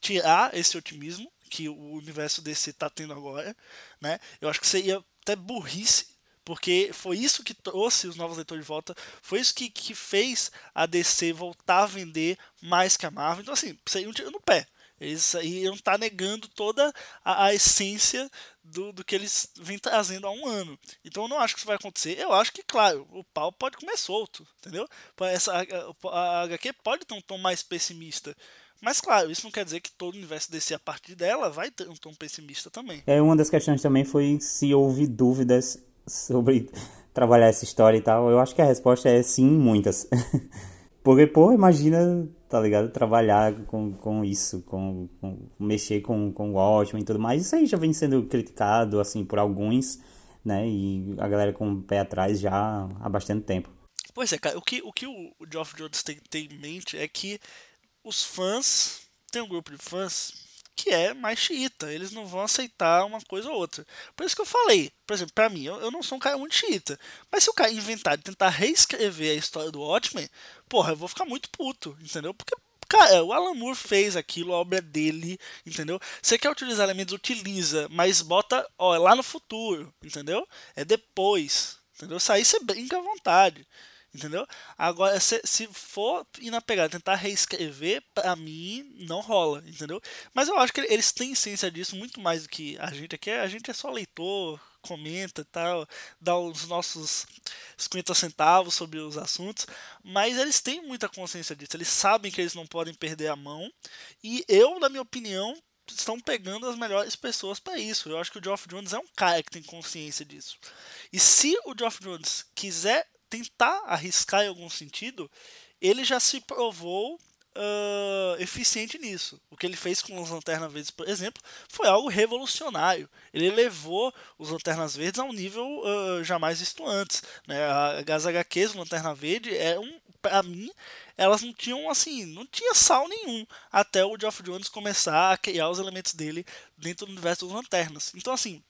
tirar 0.00 0.54
esse 0.56 0.76
otimismo 0.76 1.30
que 1.50 1.68
o 1.68 1.92
universo 1.92 2.40
DC 2.40 2.70
está 2.70 2.88
tendo 2.88 3.12
agora, 3.12 3.54
né? 4.00 4.18
Eu 4.40 4.48
acho 4.48 4.60
que 4.60 4.66
seria 4.66 5.02
até 5.22 5.36
burrice, 5.36 6.06
porque 6.48 6.88
foi 6.94 7.18
isso 7.18 7.44
que 7.44 7.52
trouxe 7.52 8.08
os 8.08 8.16
novos 8.16 8.38
leitores 8.38 8.64
de 8.64 8.68
volta, 8.68 8.96
foi 9.20 9.38
isso 9.38 9.54
que, 9.54 9.68
que 9.68 9.94
fez 9.94 10.50
a 10.74 10.86
DC 10.86 11.30
voltar 11.30 11.82
a 11.82 11.86
vender 11.86 12.38
mais 12.62 12.96
que 12.96 13.04
a 13.04 13.10
Marvel. 13.10 13.42
Então, 13.42 13.52
assim, 13.52 13.76
seria 13.84 14.08
um 14.08 14.14
tiro 14.14 14.30
no 14.30 14.40
pé. 14.40 14.66
Eles 14.98 15.34
iam 15.34 15.74
estar 15.74 15.92
tá 15.92 15.98
negando 15.98 16.48
toda 16.48 16.90
a, 17.22 17.44
a 17.44 17.54
essência 17.54 18.30
do, 18.64 18.94
do, 18.94 19.04
que 19.04 19.14
eles 19.14 19.50
vêm 19.60 19.78
trazendo 19.78 20.26
há 20.26 20.30
um 20.30 20.46
ano. 20.46 20.78
Então 21.04 21.24
eu 21.24 21.28
não 21.28 21.38
acho 21.38 21.52
que 21.52 21.60
isso 21.60 21.66
vai 21.66 21.76
acontecer. 21.76 22.18
Eu 22.18 22.32
acho 22.32 22.50
que, 22.50 22.62
claro, 22.62 23.06
o 23.10 23.22
pau 23.22 23.52
pode 23.52 23.76
comer 23.76 23.98
solto, 23.98 24.48
entendeu? 24.58 24.88
Essa, 25.20 25.52
a, 25.52 26.08
a, 26.08 26.40
a 26.40 26.42
HQ 26.44 26.72
pode 26.82 27.04
ter 27.04 27.12
um 27.12 27.20
tom 27.20 27.36
mais 27.36 27.62
pessimista. 27.62 28.34
Mas 28.80 29.02
claro, 29.02 29.30
isso 29.30 29.44
não 29.44 29.50
quer 29.50 29.66
dizer 29.66 29.80
que 29.80 29.92
todo 29.92 30.14
o 30.14 30.16
universo 30.16 30.50
DC 30.50 30.72
a 30.72 30.78
partir 30.78 31.14
dela 31.14 31.50
vai 31.50 31.70
ter 31.70 31.86
um 31.90 31.96
tom 31.96 32.14
pessimista 32.14 32.70
também. 32.70 33.02
É, 33.06 33.20
uma 33.20 33.36
das 33.36 33.50
questões 33.50 33.82
também 33.82 34.04
foi 34.04 34.38
se 34.40 34.72
houve 34.72 35.06
dúvidas 35.06 35.78
sobre 36.08 36.70
trabalhar 37.12 37.48
essa 37.48 37.64
história 37.64 37.98
e 37.98 38.00
tal. 38.00 38.30
Eu 38.30 38.38
acho 38.38 38.54
que 38.54 38.62
a 38.62 38.66
resposta 38.66 39.08
é 39.08 39.22
sim, 39.22 39.48
muitas. 39.48 40.08
Porque, 41.02 41.26
pô, 41.26 41.52
imagina, 41.52 42.28
tá 42.48 42.60
ligado? 42.60 42.90
Trabalhar 42.90 43.54
com, 43.66 43.92
com 43.92 44.24
isso, 44.24 44.62
com, 44.62 45.08
com 45.20 45.48
mexer 45.58 46.00
com, 46.00 46.32
com 46.32 46.50
o 46.50 46.54
Watchmen 46.54 47.02
e 47.02 47.06
tudo 47.06 47.18
mais. 47.18 47.42
Isso 47.42 47.56
aí 47.56 47.66
já 47.66 47.76
vem 47.76 47.92
sendo 47.92 48.22
criticado, 48.24 49.00
assim, 49.00 49.24
por 49.24 49.38
alguns, 49.38 50.00
né? 50.44 50.68
E 50.68 51.14
a 51.18 51.28
galera 51.28 51.52
com 51.52 51.72
o 51.72 51.82
pé 51.82 52.00
atrás 52.00 52.40
já 52.40 52.88
há 53.00 53.08
bastante 53.08 53.44
tempo. 53.44 53.70
Pois 54.14 54.32
é, 54.32 54.38
cara, 54.38 54.58
o 54.58 54.62
que 54.62 54.82
o, 54.82 54.92
que 54.92 55.06
o 55.06 55.32
Geoff 55.50 55.76
Jones 55.76 56.02
tem, 56.02 56.18
tem 56.28 56.46
em 56.46 56.58
mente 56.58 56.96
é 56.96 57.06
que 57.06 57.38
os 58.02 58.24
fãs, 58.24 59.02
tem 59.30 59.42
um 59.42 59.48
grupo 59.48 59.70
de 59.70 59.78
fãs 59.78 60.47
que 60.78 60.90
é 60.90 61.12
mais 61.12 61.38
xiita, 61.38 61.92
eles 61.92 62.12
não 62.12 62.26
vão 62.26 62.42
aceitar 62.42 63.04
uma 63.04 63.20
coisa 63.22 63.50
ou 63.50 63.56
outra. 63.56 63.84
Por 64.16 64.24
isso 64.24 64.36
que 64.36 64.42
eu 64.42 64.46
falei, 64.46 64.92
por 65.06 65.14
exemplo, 65.14 65.34
para 65.34 65.48
mim, 65.48 65.64
eu, 65.64 65.76
eu, 65.80 65.90
não 65.90 66.02
sou 66.02 66.16
um 66.16 66.20
cara 66.20 66.38
muito 66.38 66.54
xiita, 66.54 66.98
mas 67.30 67.42
se 67.42 67.50
o 67.50 67.54
cara 67.54 67.72
inventar 67.72 68.16
de 68.16 68.22
tentar 68.22 68.48
reescrever 68.48 69.32
a 69.32 69.38
história 69.38 69.72
do 69.72 69.80
Watchmen, 69.80 70.28
porra, 70.68 70.92
eu 70.92 70.96
vou 70.96 71.08
ficar 71.08 71.24
muito 71.24 71.50
puto, 71.50 71.96
entendeu? 72.00 72.32
Porque 72.32 72.54
Cara, 72.88 73.22
o 73.22 73.34
Alan 73.34 73.52
Moore 73.52 73.76
fez 73.76 74.16
aquilo, 74.16 74.54
a 74.54 74.56
obra 74.56 74.80
dele, 74.80 75.38
entendeu? 75.66 76.00
Você 76.22 76.38
quer 76.38 76.50
utilizar 76.50 76.86
elementos, 76.86 77.12
utiliza, 77.12 77.86
mas 77.90 78.22
bota, 78.22 78.66
ó, 78.78 78.94
é 78.94 78.98
lá 78.98 79.14
no 79.14 79.22
futuro, 79.22 79.92
entendeu? 80.02 80.48
É 80.74 80.86
depois, 80.86 81.76
entendeu? 81.94 82.16
Aí 82.30 82.42
você 82.42 82.58
brinca 82.60 82.96
à 82.96 83.02
vontade. 83.02 83.66
Entendeu? 84.14 84.46
Agora, 84.76 85.20
se, 85.20 85.40
se 85.44 85.66
for 85.66 86.26
ir 86.40 86.50
na 86.50 86.62
pegada 86.62 86.88
tentar 86.88 87.14
reescrever, 87.14 88.02
pra 88.14 88.34
mim 88.34 88.96
não 89.06 89.20
rola, 89.20 89.62
entendeu? 89.66 90.00
Mas 90.32 90.48
eu 90.48 90.56
acho 90.58 90.72
que 90.72 90.80
eles 90.80 91.12
têm 91.12 91.34
ciência 91.34 91.70
disso 91.70 91.94
muito 91.94 92.20
mais 92.20 92.44
do 92.44 92.48
que 92.48 92.78
a 92.78 92.90
gente 92.90 93.14
aqui. 93.14 93.30
A 93.30 93.46
gente 93.46 93.70
é 93.70 93.74
só 93.74 93.90
leitor, 93.90 94.58
comenta 94.80 95.44
tal, 95.44 95.86
dá 96.20 96.36
os 96.38 96.66
nossos 96.66 97.26
50 97.76 98.14
centavos 98.14 98.74
sobre 98.74 98.98
os 98.98 99.18
assuntos, 99.18 99.66
mas 100.02 100.38
eles 100.38 100.60
têm 100.60 100.80
muita 100.86 101.08
consciência 101.08 101.54
disso, 101.54 101.76
eles 101.76 101.88
sabem 101.88 102.30
que 102.30 102.40
eles 102.40 102.54
não 102.54 102.66
podem 102.66 102.94
perder 102.94 103.28
a 103.28 103.36
mão, 103.36 103.70
e 104.22 104.44
eu, 104.48 104.78
na 104.80 104.88
minha 104.88 105.02
opinião, 105.02 105.54
estão 105.86 106.20
pegando 106.20 106.66
as 106.66 106.76
melhores 106.76 107.16
pessoas 107.16 107.58
para 107.58 107.78
isso. 107.78 108.08
Eu 108.10 108.18
acho 108.18 108.30
que 108.30 108.38
o 108.38 108.44
Geoff 108.44 108.68
Jones 108.68 108.92
é 108.92 108.98
um 108.98 109.06
cara 109.16 109.42
que 109.42 109.50
tem 109.50 109.62
consciência 109.62 110.24
disso. 110.24 110.58
E 111.12 111.18
se 111.18 111.56
o 111.64 111.74
Geoff 111.76 112.02
Jones 112.02 112.44
quiser 112.54 113.08
tentar 113.28 113.82
arriscar 113.86 114.44
em 114.44 114.48
algum 114.48 114.68
sentido, 114.70 115.30
ele 115.80 116.04
já 116.04 116.18
se 116.18 116.40
provou 116.40 117.18
uh, 117.58 118.40
eficiente 118.40 118.98
nisso. 118.98 119.40
O 119.50 119.56
que 119.56 119.66
ele 119.66 119.76
fez 119.76 120.00
com 120.00 120.20
os 120.20 120.30
Lanternas 120.30 120.72
Verdes, 120.72 120.90
por 120.90 121.08
exemplo, 121.08 121.42
foi 121.68 121.88
algo 121.88 122.08
revolucionário. 122.08 123.08
Ele 123.32 123.50
levou 123.50 124.14
os 124.38 124.50
Lanternas 124.50 124.96
Verdes 124.96 125.18
a 125.18 125.24
um 125.24 125.32
nível 125.32 125.66
uh, 125.66 126.24
jamais 126.24 126.60
visto 126.60 126.86
antes. 126.86 127.22
Né? 127.46 127.58
As 128.14 128.26
HQs 128.26 128.74
Lanterna 128.74 129.14
Verde 129.14 129.56
é 129.56 129.78
um, 129.78 130.00
para 130.22 130.42
mim, 130.42 130.70
elas 131.16 131.42
não 131.42 131.52
tinham 131.52 131.90
assim, 131.90 132.24
não 132.26 132.46
tinha 132.46 132.74
sal 132.74 133.08
nenhum 133.08 133.46
até 133.70 134.04
o 134.04 134.16
Geoff 134.18 134.42
Jones 134.42 134.68
começar 134.68 135.32
a 135.32 135.38
criar 135.38 135.68
os 135.68 135.78
elementos 135.78 136.14
dele 136.14 136.44
dentro 136.76 137.06
do 137.06 137.12
universo 137.12 137.46
dos 137.46 137.54
Lanternas. 137.54 138.12
Então 138.14 138.32
assim, 138.32 138.62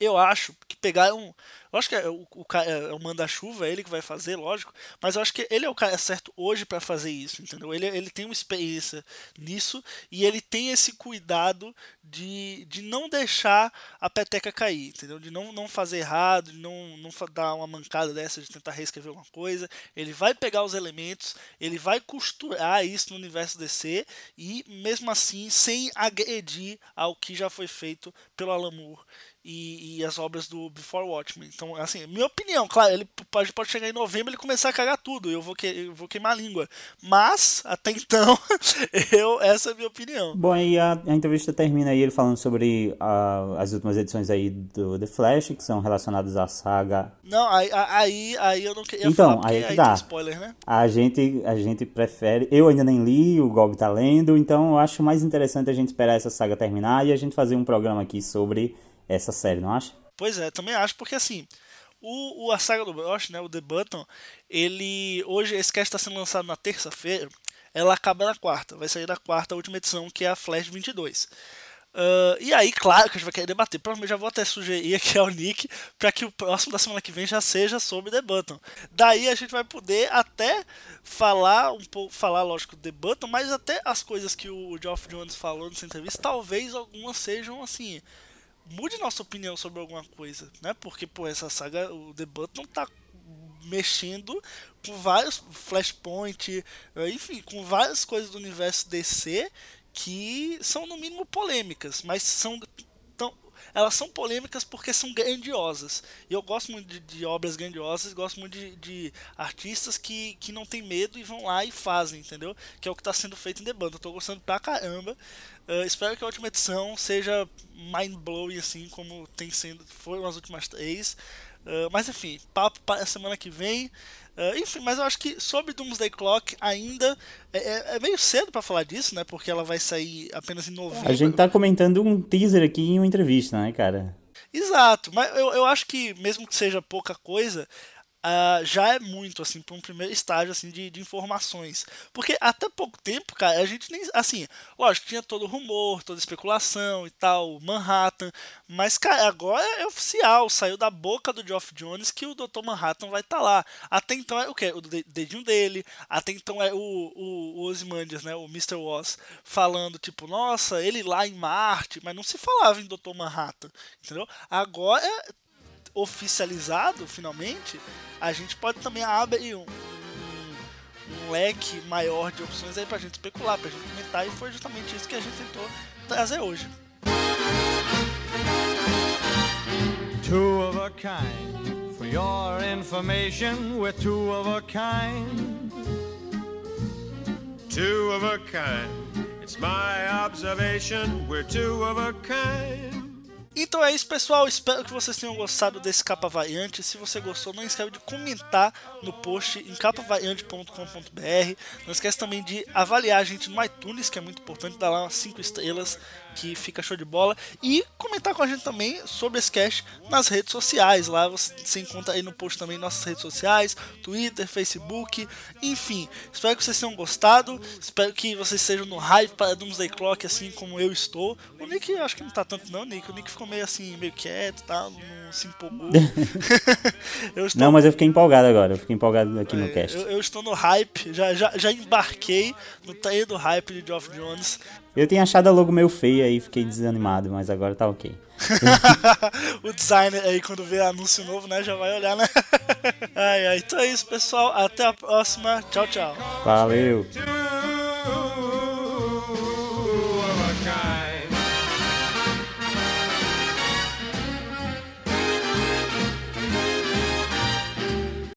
eu 0.00 0.16
acho 0.16 0.54
que 0.66 0.76
pegaram 0.76 1.34
eu 1.72 1.78
acho 1.78 1.88
que 1.88 1.94
é 1.94 2.08
o, 2.08 2.26
o, 2.34 2.44
é 2.58 2.92
o 2.92 2.98
manda-chuva, 2.98 3.66
é 3.66 3.70
ele 3.70 3.84
que 3.84 3.90
vai 3.90 4.02
fazer, 4.02 4.34
lógico. 4.34 4.74
Mas 5.00 5.14
eu 5.14 5.22
acho 5.22 5.32
que 5.32 5.46
ele 5.50 5.64
é 5.64 5.70
o 5.70 5.74
cara 5.74 5.96
certo 5.96 6.32
hoje 6.36 6.64
para 6.64 6.80
fazer 6.80 7.10
isso, 7.10 7.42
entendeu? 7.42 7.72
Ele, 7.72 7.86
ele 7.86 8.10
tem 8.10 8.24
uma 8.24 8.32
experiência 8.32 9.04
nisso 9.38 9.82
e 10.10 10.24
ele 10.24 10.40
tem 10.40 10.70
esse 10.70 10.94
cuidado 10.94 11.74
de, 12.02 12.64
de 12.64 12.82
não 12.82 13.08
deixar 13.08 13.72
a 14.00 14.10
peteca 14.10 14.50
cair, 14.50 14.88
entendeu? 14.88 15.20
De 15.20 15.30
não, 15.30 15.52
não 15.52 15.68
fazer 15.68 15.98
errado, 15.98 16.50
de 16.50 16.58
não, 16.58 16.96
não 16.96 17.10
dar 17.32 17.54
uma 17.54 17.66
mancada 17.68 18.12
dessa, 18.12 18.40
de 18.40 18.48
tentar 18.48 18.72
reescrever 18.72 19.10
alguma 19.10 19.26
coisa. 19.30 19.68
Ele 19.94 20.12
vai 20.12 20.34
pegar 20.34 20.64
os 20.64 20.74
elementos, 20.74 21.36
ele 21.60 21.78
vai 21.78 22.00
costurar 22.00 22.84
isso 22.84 23.10
no 23.10 23.16
universo 23.16 23.58
DC 23.58 24.04
e, 24.36 24.64
mesmo 24.66 25.08
assim, 25.08 25.48
sem 25.48 25.88
agredir 25.94 26.80
ao 26.96 27.14
que 27.14 27.34
já 27.34 27.48
foi 27.48 27.68
feito 27.68 28.12
pelo 28.36 28.50
Alan 28.50 28.72
Moore 28.72 29.00
e, 29.50 29.98
e 29.98 30.04
as 30.04 30.18
obras 30.18 30.46
do 30.46 30.70
Before 30.70 31.06
Watchmen. 31.06 31.50
Então, 31.52 31.74
assim, 31.74 32.06
minha 32.06 32.26
opinião, 32.26 32.68
claro, 32.68 32.92
ele 32.92 33.08
pode, 33.30 33.52
pode 33.52 33.68
chegar 33.68 33.88
em 33.88 33.92
novembro 33.92 34.32
e 34.32 34.36
começar 34.36 34.68
a 34.68 34.72
cagar 34.72 34.96
tudo, 34.96 35.28
eu 35.30 35.42
vou, 35.42 35.54
que, 35.54 35.66
eu 35.66 35.94
vou 35.94 36.06
queimar 36.06 36.32
a 36.32 36.34
língua. 36.34 36.68
Mas, 37.02 37.62
até 37.64 37.90
então, 37.90 38.38
eu, 39.10 39.40
essa 39.40 39.70
é 39.70 39.72
a 39.72 39.74
minha 39.74 39.88
opinião. 39.88 40.36
Bom, 40.36 40.52
aí 40.52 40.78
a, 40.78 41.00
a 41.04 41.14
entrevista 41.14 41.52
termina 41.52 41.90
aí 41.90 42.00
ele 42.00 42.12
falando 42.12 42.36
sobre 42.36 42.94
uh, 43.00 43.56
as 43.58 43.72
últimas 43.72 43.96
edições 43.96 44.30
aí 44.30 44.50
do 44.50 44.98
The 44.98 45.06
Flash, 45.06 45.48
que 45.48 45.64
são 45.64 45.80
relacionadas 45.80 46.36
à 46.36 46.46
saga. 46.46 47.12
Não, 47.24 47.48
aí, 47.50 47.68
aí, 47.72 48.36
aí 48.38 48.64
eu 48.64 48.74
não 48.74 48.84
queria 48.84 49.06
então, 49.06 49.40
falar, 49.40 49.50
aí 49.50 49.56
é 49.56 49.62
que 49.62 49.70
aí 49.70 49.76
dá. 49.76 49.94
spoiler, 49.94 50.38
né? 50.38 50.54
A 50.64 50.86
gente, 50.86 51.42
a 51.44 51.56
gente 51.56 51.84
prefere. 51.84 52.46
Eu 52.52 52.68
ainda 52.68 52.84
nem 52.84 53.02
li, 53.02 53.40
o 53.40 53.48
Gog 53.48 53.76
tá 53.76 53.88
lendo, 53.88 54.36
então 54.36 54.70
eu 54.70 54.78
acho 54.78 55.02
mais 55.02 55.24
interessante 55.24 55.68
a 55.68 55.72
gente 55.72 55.88
esperar 55.88 56.14
essa 56.14 56.30
saga 56.30 56.56
terminar 56.56 57.04
e 57.06 57.12
a 57.12 57.16
gente 57.16 57.34
fazer 57.34 57.56
um 57.56 57.64
programa 57.64 58.02
aqui 58.02 58.22
sobre 58.22 58.76
essa 59.08 59.32
série, 59.32 59.60
não 59.60 59.72
acha? 59.72 59.92
Pois 60.16 60.38
é, 60.38 60.50
também 60.50 60.74
acho, 60.74 60.94
porque 60.96 61.14
assim, 61.14 61.46
o, 62.00 62.46
o, 62.46 62.52
a 62.52 62.58
saga 62.58 62.84
do 62.84 62.94
Brosh, 62.94 63.28
né, 63.28 63.40
o 63.40 63.48
The 63.48 63.60
Button, 63.60 64.06
ele. 64.48 65.22
Hoje, 65.26 65.54
esse 65.54 65.72
cast 65.72 65.88
está 65.88 65.98
sendo 65.98 66.18
lançado 66.18 66.46
na 66.46 66.56
terça-feira. 66.56 67.28
Ela 67.74 67.94
acaba 67.94 68.24
na 68.24 68.34
quarta. 68.34 68.76
Vai 68.76 68.88
sair 68.88 69.06
na 69.06 69.16
quarta, 69.16 69.54
a 69.54 69.56
última 69.56 69.76
edição, 69.76 70.10
que 70.10 70.24
é 70.24 70.28
a 70.28 70.36
Flash 70.36 70.68
22. 70.68 71.28
Uh, 71.92 72.38
e 72.40 72.54
aí, 72.54 72.72
claro 72.72 73.10
que 73.10 73.16
a 73.16 73.18
gente 73.18 73.24
vai 73.24 73.32
querer 73.32 73.46
debater. 73.46 73.80
Provavelmente 73.80 74.08
já 74.08 74.16
vou 74.16 74.28
até 74.28 74.44
sugerir 74.44 74.94
aqui 74.94 75.18
ao 75.18 75.28
Nick 75.28 75.68
para 75.98 76.10
que 76.10 76.24
o 76.24 76.30
próximo 76.30 76.72
da 76.72 76.78
semana 76.78 77.02
que 77.02 77.12
vem 77.12 77.26
já 77.26 77.40
seja 77.40 77.78
sobre 77.78 78.10
The 78.10 78.22
Button. 78.22 78.58
Daí 78.92 79.28
a 79.28 79.34
gente 79.34 79.50
vai 79.50 79.64
poder 79.64 80.10
até 80.12 80.64
falar 81.02 81.72
um 81.72 81.84
pouco, 81.84 82.14
falar 82.14 82.42
lógico 82.42 82.76
The 82.76 82.92
Button, 82.92 83.26
mas 83.26 83.52
até 83.52 83.80
as 83.84 84.02
coisas 84.02 84.34
que 84.34 84.48
o 84.48 84.78
Geoff 84.80 85.08
Jones 85.08 85.34
falou 85.34 85.68
nessa 85.68 85.84
entrevista, 85.84 86.22
talvez 86.22 86.74
algumas 86.74 87.16
sejam 87.16 87.62
assim 87.62 88.00
mude 88.66 88.98
nossa 88.98 89.22
opinião 89.22 89.56
sobre 89.56 89.80
alguma 89.80 90.04
coisa, 90.04 90.50
né? 90.62 90.74
Porque, 90.74 91.06
pô, 91.06 91.26
essa 91.26 91.48
saga, 91.48 91.92
o 91.92 92.14
The 92.14 92.26
Button 92.26 92.64
tá 92.64 92.86
mexendo 93.64 94.42
com 94.84 94.96
vários 94.98 95.42
Flashpoint, 95.50 96.64
eh, 96.96 97.08
enfim, 97.10 97.42
com 97.42 97.64
várias 97.64 98.04
coisas 98.04 98.30
do 98.30 98.38
universo 98.38 98.88
DC 98.88 99.50
que 99.92 100.58
são 100.62 100.86
no 100.86 100.96
mínimo 100.96 101.26
polêmicas, 101.26 102.02
mas 102.02 102.22
são 102.22 102.60
elas 103.74 103.94
são 103.94 104.08
polêmicas 104.08 104.64
porque 104.64 104.92
são 104.92 105.12
grandiosas. 105.12 106.02
E 106.28 106.34
eu 106.34 106.42
gosto 106.42 106.72
muito 106.72 106.86
de, 106.86 107.00
de 107.00 107.24
obras 107.24 107.56
grandiosas, 107.56 108.12
gosto 108.12 108.40
muito 108.40 108.56
de, 108.56 108.76
de, 108.76 109.12
artistas 109.36 109.96
que, 109.96 110.36
que 110.40 110.52
não 110.52 110.66
tem 110.66 110.82
medo 110.82 111.18
e 111.18 111.22
vão 111.22 111.44
lá 111.44 111.64
e 111.64 111.70
fazem, 111.70 112.20
entendeu? 112.20 112.56
Que 112.80 112.88
é 112.88 112.90
o 112.90 112.94
que 112.94 113.00
está 113.00 113.12
sendo 113.12 113.36
feito 113.36 113.62
em 113.62 113.64
The 113.64 113.72
Band. 113.72 113.90
Eu 113.92 113.98
tô 113.98 114.12
gostando 114.12 114.40
pra 114.40 114.60
caramba. 114.60 115.16
Uh, 115.68 115.84
espero 115.84 116.16
que 116.16 116.24
a 116.24 116.26
última 116.26 116.48
edição 116.48 116.96
seja 116.96 117.48
mind-blowing 117.74 118.58
assim 118.58 118.88
como 118.88 119.26
tem 119.36 119.50
sendo, 119.50 119.84
foram 119.86 120.26
as 120.26 120.34
últimas 120.34 120.66
três. 120.66 121.16
Uh, 121.64 121.90
mas 121.92 122.08
enfim, 122.08 122.40
papo 122.54 122.80
para 122.80 123.02
a 123.02 123.06
semana 123.06 123.36
que 123.36 123.50
vem. 123.50 123.90
Uh, 124.40 124.56
enfim, 124.56 124.80
mas 124.80 124.96
eu 124.96 125.04
acho 125.04 125.18
que 125.18 125.38
sobre 125.38 125.74
Doomsday 125.74 126.08
Clock 126.08 126.56
ainda 126.58 127.14
é, 127.52 127.58
é, 127.58 127.96
é 127.96 128.00
meio 128.00 128.16
cedo 128.16 128.50
para 128.50 128.62
falar 128.62 128.84
disso, 128.84 129.14
né? 129.14 129.22
Porque 129.22 129.50
ela 129.50 129.62
vai 129.62 129.78
sair 129.78 130.30
apenas 130.32 130.66
em 130.66 130.70
novembro. 130.70 131.10
A 131.10 131.12
gente 131.12 131.36
tá 131.36 131.46
comentando 131.46 132.02
um 132.02 132.22
teaser 132.22 132.62
aqui 132.62 132.80
em 132.80 132.98
uma 132.98 133.06
entrevista, 133.06 133.60
né, 133.60 133.70
cara? 133.70 134.16
Exato, 134.50 135.12
mas 135.12 135.28
eu, 135.36 135.52
eu 135.52 135.66
acho 135.66 135.86
que 135.86 136.14
mesmo 136.14 136.46
que 136.46 136.56
seja 136.56 136.80
pouca 136.80 137.14
coisa, 137.14 137.68
Uh, 138.22 138.62
já 138.66 138.94
é 138.94 138.98
muito, 138.98 139.40
assim, 139.40 139.62
para 139.62 139.74
um 139.74 139.80
primeiro 139.80 140.12
estágio, 140.12 140.52
assim, 140.52 140.70
de, 140.70 140.90
de, 140.90 141.00
informações. 141.00 141.86
Porque 142.12 142.36
até 142.38 142.68
pouco 142.68 143.00
tempo, 143.00 143.34
cara, 143.34 143.58
a 143.58 143.64
gente 143.64 143.90
nem, 143.90 144.02
assim, 144.12 144.46
lógico, 144.78 145.06
tinha 145.06 145.22
todo 145.22 145.46
rumor, 145.46 146.02
toda 146.02 146.18
especulação 146.18 147.06
e 147.06 147.10
tal, 147.10 147.58
Manhattan, 147.60 148.30
mas, 148.68 148.98
cara, 148.98 149.26
agora 149.26 149.64
é 149.80 149.86
oficial, 149.86 150.50
saiu 150.50 150.76
da 150.76 150.90
boca 150.90 151.32
do 151.32 151.46
Geoff 151.46 151.74
Jones 151.74 152.10
que 152.10 152.26
o 152.26 152.34
Dr. 152.34 152.62
Manhattan 152.62 153.08
vai 153.08 153.22
estar 153.22 153.38
tá 153.38 153.42
lá. 153.42 153.64
Até 153.90 154.14
então 154.14 154.38
é 154.38 154.50
o 154.50 154.54
que? 154.54 154.70
O 154.70 154.82
dedinho 154.82 155.42
dele, 155.42 155.82
até 156.08 156.32
então 156.32 156.62
é 156.62 156.74
o, 156.74 156.78
o, 156.78 157.60
o 157.60 157.62
Ozymandias, 157.62 158.22
né, 158.22 158.34
o 158.34 158.44
Mr. 158.44 158.74
Woz, 158.74 159.16
falando, 159.42 159.98
tipo, 159.98 160.26
nossa, 160.26 160.82
ele 160.82 161.02
lá 161.02 161.26
em 161.26 161.32
Marte, 161.32 162.00
mas 162.04 162.14
não 162.14 162.22
se 162.22 162.36
falava 162.36 162.80
em 162.82 162.86
Dr. 162.86 163.14
Manhattan, 163.16 163.70
entendeu? 164.04 164.28
Agora 164.50 165.08
oficializado, 165.94 167.06
finalmente, 167.06 167.80
a 168.20 168.32
gente 168.32 168.56
pode 168.56 168.78
também 168.80 169.02
abrir 169.02 169.54
um, 169.54 169.62
um, 169.62 171.26
um 171.26 171.30
leque 171.30 171.80
maior 171.88 172.30
de 172.30 172.42
opções 172.42 172.76
aí 172.78 172.86
pra 172.86 172.98
gente 172.98 173.14
especular, 173.14 173.58
pra 173.58 173.70
gente 173.70 173.82
comentar, 173.82 174.26
e 174.26 174.30
foi 174.30 174.52
justamente 174.52 174.94
isso 174.94 175.08
que 175.08 175.14
a 175.14 175.20
gente 175.20 175.36
tentou 175.36 175.68
trazer 176.06 176.40
hoje. 176.40 176.68
Two 180.22 180.62
of 180.62 180.78
a 180.78 180.90
kind, 180.90 181.96
for 181.98 182.06
your 182.06 182.62
information, 182.62 183.78
we're 183.78 183.92
two 183.92 184.30
of 184.30 184.46
a 184.48 184.62
kind. 184.62 185.72
Two 187.68 188.12
of 188.12 188.24
a 188.24 188.38
kind, 188.38 188.90
it's 189.42 189.58
my 189.58 190.08
observation, 190.24 191.26
we're 191.28 191.42
two 191.42 191.82
of 191.82 191.98
a 191.98 192.12
kind. 192.22 193.09
Então 193.54 193.84
é 193.84 193.92
isso, 193.92 194.06
pessoal. 194.06 194.46
Espero 194.46 194.84
que 194.84 194.92
vocês 194.92 195.16
tenham 195.16 195.34
gostado 195.34 195.80
desse 195.80 196.04
capa 196.04 196.28
variante. 196.28 196.84
Se 196.84 196.96
você 196.96 197.20
gostou, 197.20 197.52
não 197.52 197.64
esquece 197.64 197.90
de 197.90 197.98
comentar 197.98 198.72
no 199.02 199.12
post 199.12 199.58
em 199.58 199.74
capavariante.com.br. 199.74 201.56
Não 201.84 201.92
esquece 201.92 202.16
também 202.16 202.44
de 202.44 202.64
avaliar 202.72 203.20
a 203.20 203.24
gente 203.24 203.50
no 203.50 203.62
iTunes, 203.62 204.08
que 204.08 204.18
é 204.18 204.22
muito 204.22 204.40
importante, 204.40 204.78
dar 204.78 204.90
lá 204.90 205.02
umas 205.02 205.14
5 205.14 205.40
estrelas 205.40 205.98
que 206.34 206.54
fica 206.54 206.82
show 206.82 206.96
de 206.96 207.04
bola. 207.04 207.36
E 207.62 207.84
comentar 207.98 208.34
com 208.34 208.42
a 208.42 208.46
gente 208.46 208.62
também 208.62 209.00
sobre 209.06 209.38
esse 209.38 209.50
cast 209.50 209.84
nas 210.08 210.28
redes 210.28 210.52
sociais. 210.52 211.06
Lá 211.06 211.28
você 211.28 211.80
encontra 211.80 212.14
aí 212.14 212.22
no 212.22 212.32
post 212.32 212.58
também 212.58 212.78
nossas 212.78 213.04
redes 213.04 213.22
sociais, 213.22 213.76
Twitter, 214.02 214.46
Facebook, 214.46 215.28
enfim. 215.62 216.08
Espero 216.32 216.56
que 216.56 216.64
vocês 216.64 216.78
tenham 216.78 216.94
gostado. 216.94 217.60
Espero 217.80 218.12
que 218.12 218.34
vocês 218.34 218.60
sejam 218.60 218.86
no 218.86 218.96
hype 218.96 219.32
para 219.32 219.54
Doomsday 219.54 219.88
Clock, 219.88 220.26
assim 220.26 220.50
como 220.50 220.80
eu 220.80 220.92
estou. 220.92 221.36
O 221.58 221.66
Nick 221.66 221.92
acho 221.96 222.16
que 222.16 222.22
não 222.22 222.30
tá 222.30 222.44
tanto 222.44 222.70
não, 222.70 222.84
Nick. 222.84 223.10
O 223.10 223.14
Nick 223.14 223.30
ficou 223.30 223.46
meio 223.46 223.64
assim, 223.64 223.96
meio 223.96 224.12
quieto, 224.12 224.62
tá? 224.62 224.88
Não 224.90 225.32
se 225.32 225.46
empolgou. 225.46 225.90
estou... 227.36 227.60
Não, 227.60 227.72
mas 227.72 227.84
eu 227.84 227.92
fiquei 227.92 228.06
empolgado 228.06 228.48
agora. 228.48 228.74
Eu 228.74 228.78
fiquei 228.78 228.94
empolgado 228.94 229.38
aqui 229.38 229.56
é, 229.56 229.58
no 229.58 229.72
cast. 229.72 229.96
Eu, 229.96 230.10
eu, 230.10 230.20
estou 230.20 230.42
no 230.42 230.52
hype, 230.52 231.12
já, 231.12 231.34
já, 231.34 231.52
já 231.56 231.72
embarquei 231.72 232.54
no 232.84 232.94
trailer 232.94 233.26
do 233.26 233.36
hype 233.36 233.72
de 233.72 233.86
Geoff 233.86 234.10
Jones. 234.10 234.58
Eu 234.96 235.06
tinha 235.06 235.22
achado 235.22 235.48
a 235.48 235.52
logo 235.52 235.70
meio 235.70 235.88
feia 235.88 236.28
e 236.28 236.40
fiquei 236.40 236.64
desanimado, 236.64 237.30
mas 237.30 237.48
agora 237.48 237.74
tá 237.74 237.88
ok. 237.88 238.12
o 239.62 239.72
designer 239.72 240.22
aí, 240.24 240.40
quando 240.40 240.64
vê 240.64 240.80
anúncio 240.80 241.24
novo, 241.24 241.46
né, 241.46 241.62
já 241.62 241.76
vai 241.76 241.96
olhar, 241.96 242.16
né? 242.16 242.26
ai, 243.14 243.46
ai. 243.46 243.58
Então 243.58 243.78
é 243.78 243.86
isso, 243.86 244.06
pessoal. 244.06 244.52
Até 244.56 244.86
a 244.86 244.92
próxima. 244.92 245.62
Tchau, 245.70 245.86
tchau. 245.86 246.16
Valeu. 246.44 247.06